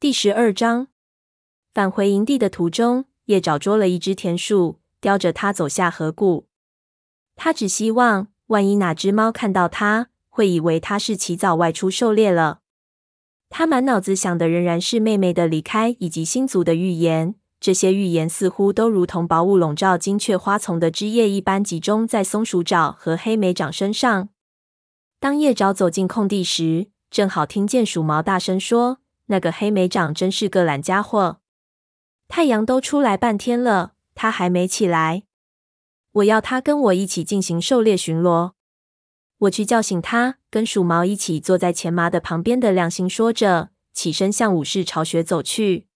[0.00, 0.86] 第十二章，
[1.74, 6.46] 返回营地的途中，叶爪捉了一只田鼠，叼着它走下河谷。
[7.36, 12.60] 他只希望，万一哪只猫看到他，会以为他是起早外出狩猎了。
[13.50, 17.34] 他满脑子想的仍然是妹妹的离开以及星族的预言。
[17.60, 24.30] 这些预言似乎都如同薄雾笼罩金雀花丛的枝叶一般，集中在松鼠爪和黑莓掌身上。
[25.18, 28.99] 当叶爪走进空地时，正好听见鼠毛大声说
[29.30, 31.38] ：“那个黑莓掌真是个懒家伙！
[32.26, 35.22] 太阳都出来半天了，他还没起来。
[36.12, 38.52] 我要他跟我一起进行狩猎巡逻。”
[39.38, 45.86] 我去叫醒他，跟鼠毛一起坐在前麻的旁边的亮星说着，起身向武士巢穴走去。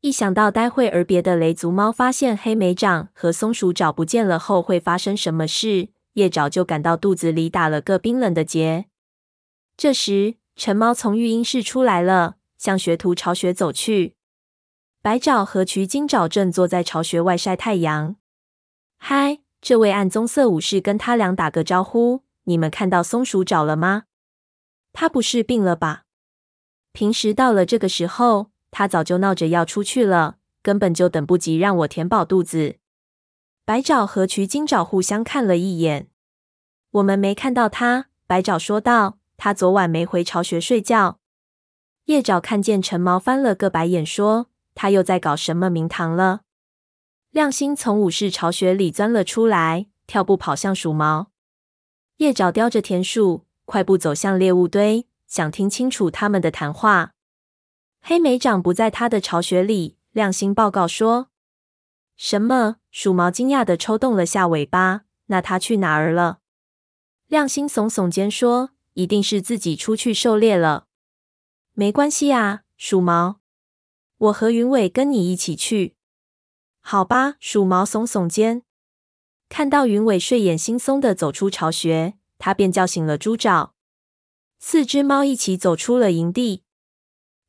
[0.00, 8.86] 一想到待会儿别的雷族猫发现黑莓掌和松鼠爪不见了后会发生什么事，叶爪就感到肚子里打了个冰冷的结。
[9.76, 12.36] 这时，橙猫从育婴室出来了，
[12.66, 14.16] 向学徒巢穴走去。
[15.00, 18.16] 白爪和渠金爪正坐在巢穴外晒太阳。
[18.98, 24.06] 嗨，这位暗棕色武士跟他俩打个招呼：“你们看到松鼠爪了吗？
[24.92, 26.06] 他不是病了吧？
[26.92, 32.76] 平时到了这个时候。”他早就闹着要出去了，根本就等不及让我填饱肚子。
[33.64, 36.08] 白爪和渠金爪互相看了一眼。
[36.90, 39.18] 我们没看到他，白爪说道。
[39.38, 41.20] 他昨晚没回巢穴睡觉。
[42.06, 46.42] 叶爪看见陈毛翻了个白眼，说：“他又在搞什么名堂了？”
[47.30, 51.32] 亮星从武士巢穴里钻了出来，跳步跑向鼠毛。
[52.18, 57.12] 叶爪叼着田鼠，快步走向猎物堆，想听清楚他们的谈话。
[58.00, 61.28] 黑莓掌不在他的巢穴里，亮星报告说。
[62.16, 62.76] 什么？
[62.92, 65.02] 鼠毛惊讶的抽动了下尾巴。
[65.26, 66.38] 那他去哪儿了？
[67.26, 70.84] 亮星耸耸肩说：“一定是自己出去狩猎了。”
[71.78, 73.40] 没关系啊，鼠毛，
[74.16, 75.94] 我和云伟跟你一起去。
[76.80, 78.62] 好吧，鼠毛耸耸肩。
[79.50, 83.74] 看到云伟睡眼惺忪地走出巢穴，他便叫醒了猪爪。
[84.58, 86.62] 四只猫一起走出了营地。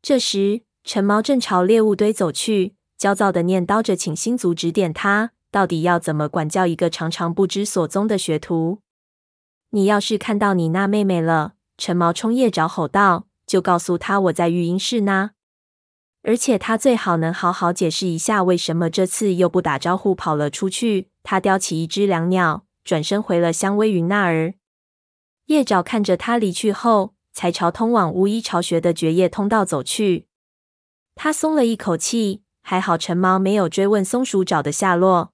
[0.01, 8.81] 这时，陈毛正朝猎物堆走去，焦躁地念叨着，请星族指点他到底要怎么管教一个常常不知所踪的学徒。
[9.69, 15.31] 你要是看到你那妹妹了，陈毛冲夜爪吼道，就告诉他我在育婴室呢。
[16.21, 21.09] 而且他最好能好好解释一下，为什么这次又不打招呼跑了出去。
[21.23, 24.55] 他叼起一只椋鸟，转身回了香薇云那儿。
[25.45, 30.27] 叶爪看着他离去后，才朝通往巫医巢穴的绝叶通道走去。
[31.15, 35.31] 他松了一口气，还好陈毛没有追问松鼠爪的下落。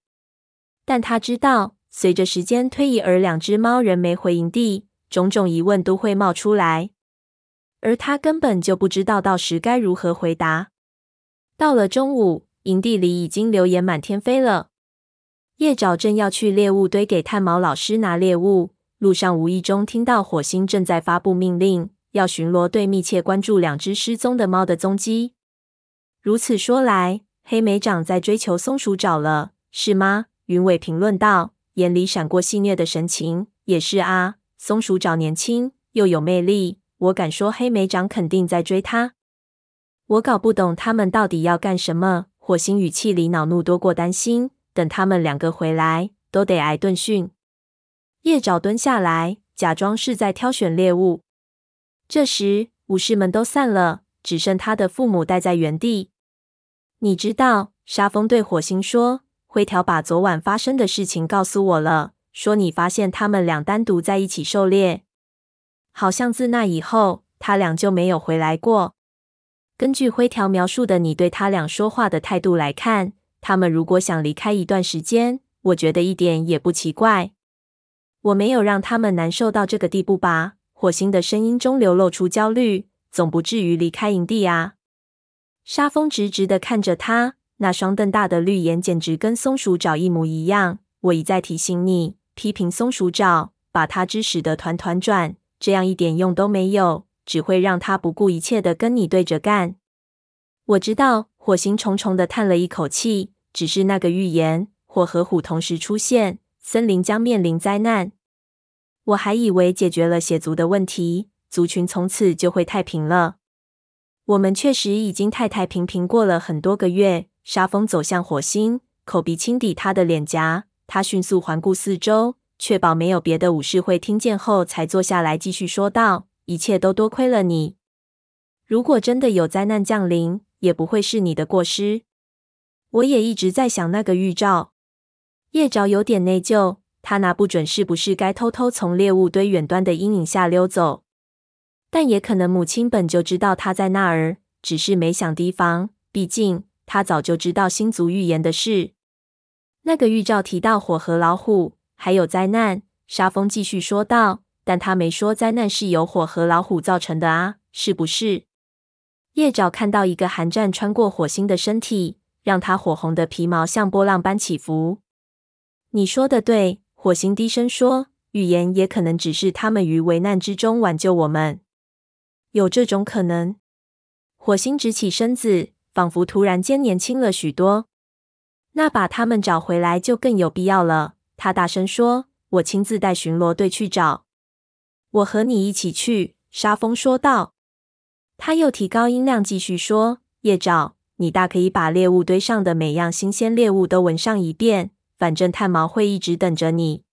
[0.85, 6.91] 但他知道，随着时间推移，而两只猫仍没回营地，种种疑问都会冒出来，
[7.83, 10.69] 而他根本就不知道到时该如何回答。
[11.57, 14.69] 到了中午，营地里已经流言满天飞了。
[15.57, 18.71] 叶爪正要去猎物堆给炭毛老师拿猎物。
[18.97, 25.33] 路上无意中听到火星正在发布命令，要巡逻队密切关注两只失踪的猫的踪迹。
[26.21, 30.27] 如此说来，黑莓掌在追求松鼠爪了，是吗？
[30.45, 33.47] 云尾评论道，眼里闪过戏谑的神情。
[33.65, 39.15] 也是啊，松鼠爪年轻又有魅力，我敢说黑莓掌肯定在追他。
[40.05, 42.27] 我搞不懂他们到底要干什么。
[42.37, 44.51] 火星语气里恼怒多过担心。
[44.73, 47.29] 等他们两个回来，都得挨顿训。
[48.23, 51.21] 叶爪蹲下来，假装是在挑选猎物。
[52.07, 56.09] 这时，武士们都散了，只剩他的父母待在原地。
[56.99, 65.03] 你知道，沙风对火星说：“灰条把昨晚发生的事情告诉我了，说你发现他们俩单独在一起狩猎。
[65.93, 68.95] 好像自那以后，他俩就没有回来过。
[69.77, 77.31] 根据灰条描述的你对他俩说话的态度来看，他们如果想离开一段时间，我觉得一点也不奇怪。”
[78.21, 80.53] 我没有让他们难受到这个地步吧？
[80.73, 82.87] 火星的声音中流露出焦虑。
[83.11, 84.73] 总不至于离开营地啊！
[85.63, 90.79] 沙风直直的看着他，那双瞪大的绿眼简直跟松鼠爪一模一样。
[91.01, 99.77] 我一再提醒你，批评松鼠爪，把他指使得团团转，这样一点用都没有，只会让他不顾一切的跟你对着干。
[100.65, 103.31] 我知道，火星重重的叹了一口气。
[103.53, 106.39] 只是那个预言，火和虎同时出现。
[106.59, 108.11] 森林将面临灾难。
[109.05, 113.37] 我还以为解决了血族的问题，族群从此就会太平了。
[114.25, 117.27] 我们确实已经太太平平过了很多个月。
[117.45, 120.65] 沙风走向火星，口鼻轻抵他的脸颊。
[120.87, 127.75] 他迅速环顾四周，确保没有别的武士会听见后，才坐下来继续说道：“一切都多亏了你。
[128.65, 132.03] 如果真的有灾难降临，也不会是你的过失。
[132.89, 134.71] 我也一直在想那个预兆。
[135.51, 141.03] 叶爪有点内疚，他拿不准是不是该偷偷从猎物堆远端的阴影下溜走，
[141.89, 145.89] 但也可能母亲本就知道他在那儿，只是没想提防。
[146.13, 148.91] 毕竟他早就知道星族预言的事。
[149.81, 152.81] 那个预兆提到火和老虎，还有灾难。
[153.07, 158.43] 沙风继续说道：“但他没说灾难是由火和老虎造成的啊，是不是？”
[159.35, 164.99] 叶爪看到一个寒战穿过火星的身体，让他火红的皮毛像波浪般起伏。
[165.91, 171.61] 你说的对，火星低声说，预言也可能只是他们于危难之中挽救我们。
[172.51, 173.55] 有这种可能。
[174.35, 177.87] 火星直起身子，仿佛突然间年轻了许多。
[178.73, 181.13] 那把他们找回来就更有必要了。
[181.37, 184.25] 他大声说：“我亲自带巡逻队去找。”
[185.11, 187.53] 我和你一起去。”沙风说道。
[188.37, 197.03] 他又提高音量继续说：“叶爪，你大可以把猎物堆上的每样新鲜猎物都闻上一遍，反正炭毛会一直等着你。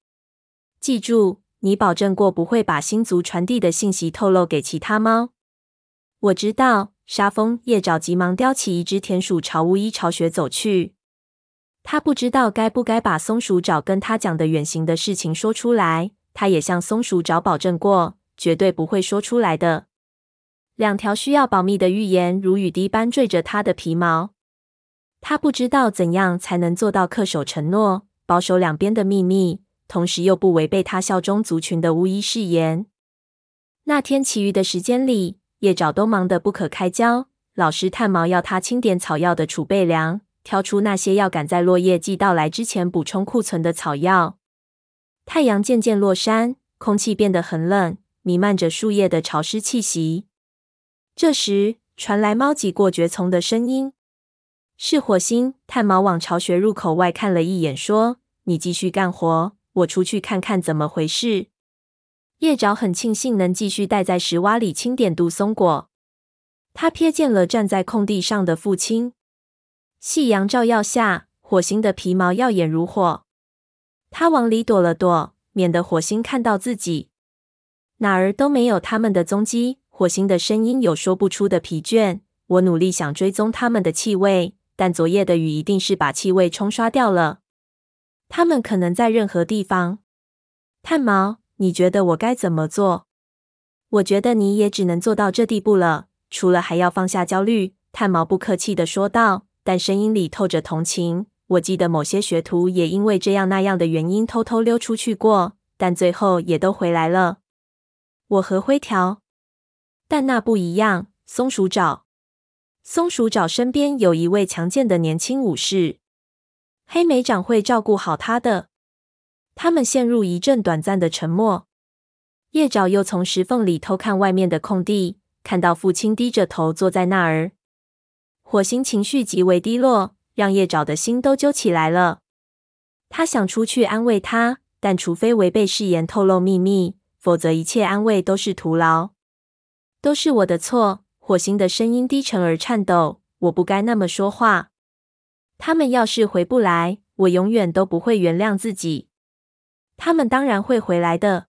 [0.80, 5.30] 记住，你保证过不会把星族传递的信息透露给其他猫。”
[6.20, 6.92] 我知道。
[7.06, 10.94] 沙风叶爪急忙叼起一只田鼠朝巫医巢穴走去。
[11.82, 16.12] 他不知道该不该把松鼠找跟他讲的远行的事情说出来。
[16.32, 19.86] 他也向松鼠找保证过，绝对不会说出来的。
[20.76, 24.30] 两条需要保密的预言如雨滴般坠着他的皮毛。
[25.20, 32.86] 他不知道怎样才能做到恪守承诺，保守两边的秘密，同时又不违背他效忠族群的巫医誓言。
[33.84, 37.26] 那天其余的时间里，叶爪都忙得不可开交。
[37.54, 44.38] 老师探毛要他清点草药的储备粮，挑出那些要赶在落叶季到来之前补充库存的草药。
[45.26, 50.26] 太阳渐渐落山，空气变得很冷，弥漫着树叶的潮湿气息。
[51.14, 53.92] 这时传来猫挤过蕨丛的声音，
[54.76, 55.54] 是火星。
[55.66, 61.46] 炭毛往巢穴入口外看了一眼，说：“你继续干活，我出去看看怎么回事。”
[62.40, 65.90] 叶爪很庆幸能继续待在石洼里清点杜松果。
[66.72, 69.12] 他瞥见了站在空地上的父亲，
[70.00, 73.24] 夕阳照耀下，火星的皮毛耀眼如火。
[74.08, 77.10] 他往里躲了躲，免得火星看到自己。
[77.98, 79.78] 哪儿都没有他们的踪迹。
[79.90, 82.20] 火星的声音有说不出的疲倦。
[82.46, 87.40] 我努力想追踪他们的气味，但昨夜的雨一定是把气味冲刷掉了。
[88.30, 89.98] 他们可能在任何地方。
[90.82, 93.06] 炭毛，你觉得我该怎么做？
[93.90, 97.74] 我觉得你也只能做到这地步了，除了还要放下焦虑。
[97.92, 101.26] 炭毛不客气地说道，但声音里透着同情。
[101.46, 107.38] 我记得某些学徒也因为这样那样的原因偷偷溜出去过，但最后也都回来了。
[108.28, 109.22] 我和灰条。
[110.06, 111.08] 但那不一样。
[111.26, 112.06] 松鼠爪，
[112.82, 115.98] 松鼠爪身边有一位强健的年轻武士，
[116.86, 118.68] 黑莓长会照顾好他的。
[119.54, 121.68] 他们陷入一阵短暂的沉默。
[122.50, 127.52] 叶爪又从石缝里偷看外面的空地，看到父亲低着头坐在那儿。
[128.50, 132.18] 火星情绪极为低落，让叶爪的心都揪起来了。
[133.08, 139.10] 他想出去安慰他，但除非违背誓言透露秘密，否则一切安慰都是徒劳。
[140.02, 141.04] 都是我的错。
[141.20, 143.20] 火星的声音低沉而颤抖。
[143.38, 144.72] 我不该那么说话。
[145.56, 149.06] 他们要是回不来，我永远都不会原谅自己。
[149.96, 151.46] 他们当然会回来的。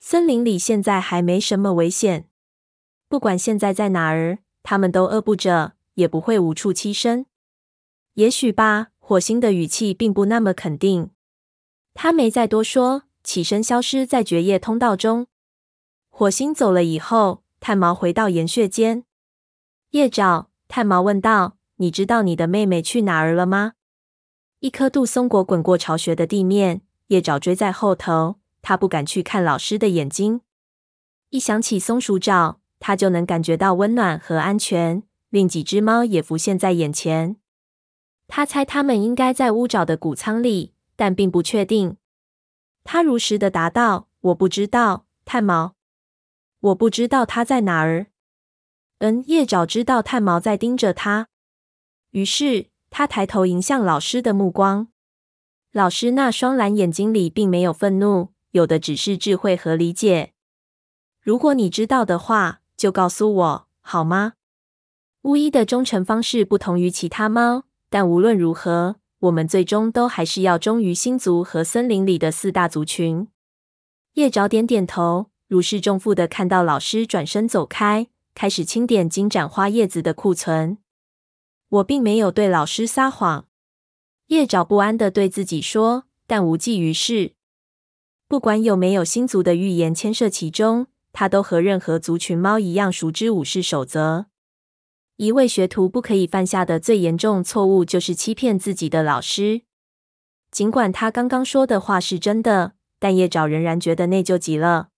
[0.00, 2.30] 森林里现在还没什么危险。
[3.06, 7.26] 不管现在在哪儿，他们都饿不着，也不会无处栖身。
[8.14, 8.92] 也许吧。
[8.98, 11.10] 火星的语气并不那么肯定。
[11.94, 15.28] 他没再多说，起身消失在绝夜通道中。
[16.08, 17.42] 火星走了以后。
[17.58, 19.04] 炭毛回到岩穴间，
[19.90, 23.72] 叶爪，炭毛问道：“你知道你的妹妹去哪儿了吗？”
[24.60, 28.36] 一颗杜松果滚过巢穴的地面，叶爪追在后头。
[28.62, 30.42] 他不敢去看老师的眼睛，
[31.30, 35.02] 一想起松鼠爪，他就能感觉到温暖和安全。
[35.36, 37.36] 另几只猫也浮现在眼前，
[38.26, 41.98] 他猜他们应该在乌爪的谷仓里，但并不确定。
[42.84, 45.74] 他如实的答道：“我不知道。”炭毛。
[46.60, 48.06] 我不知道他在哪儿。
[49.00, 51.28] 嗯，叶爪知道炭毛在盯着他，
[52.12, 54.88] 于是他抬头迎向老师的目光。
[55.70, 60.32] 老师那双蓝眼睛里并没有愤怒，有的只是智慧和理解。
[61.20, 64.32] 如果你知道的话，就告诉我好吗？
[65.26, 73.26] 巫医的忠诚方式不同于其他猫，但无论如何，我们最终都还是要忠于星族和森林里的四大族群。
[74.14, 75.26] 叶爪点点头。
[75.48, 78.06] 如释重负的看到老师转身走开，
[78.36, 80.78] 开始清点金盏花叶子的库存。
[81.68, 83.46] 我并没有对老师撒谎，
[84.28, 87.32] 叶爪不安地对自己说，但无济于事。
[88.28, 94.26] 不管有没有星族的预言牵涉其中，他都和任何族群猫一样熟知武士守则。
[95.16, 99.62] 一位学徒不可以犯下的最严重错误，就是欺骗自己的老师。
[100.50, 104.88] 尽管他刚刚说的话是真的，但叶爪仍然觉得内疚极了。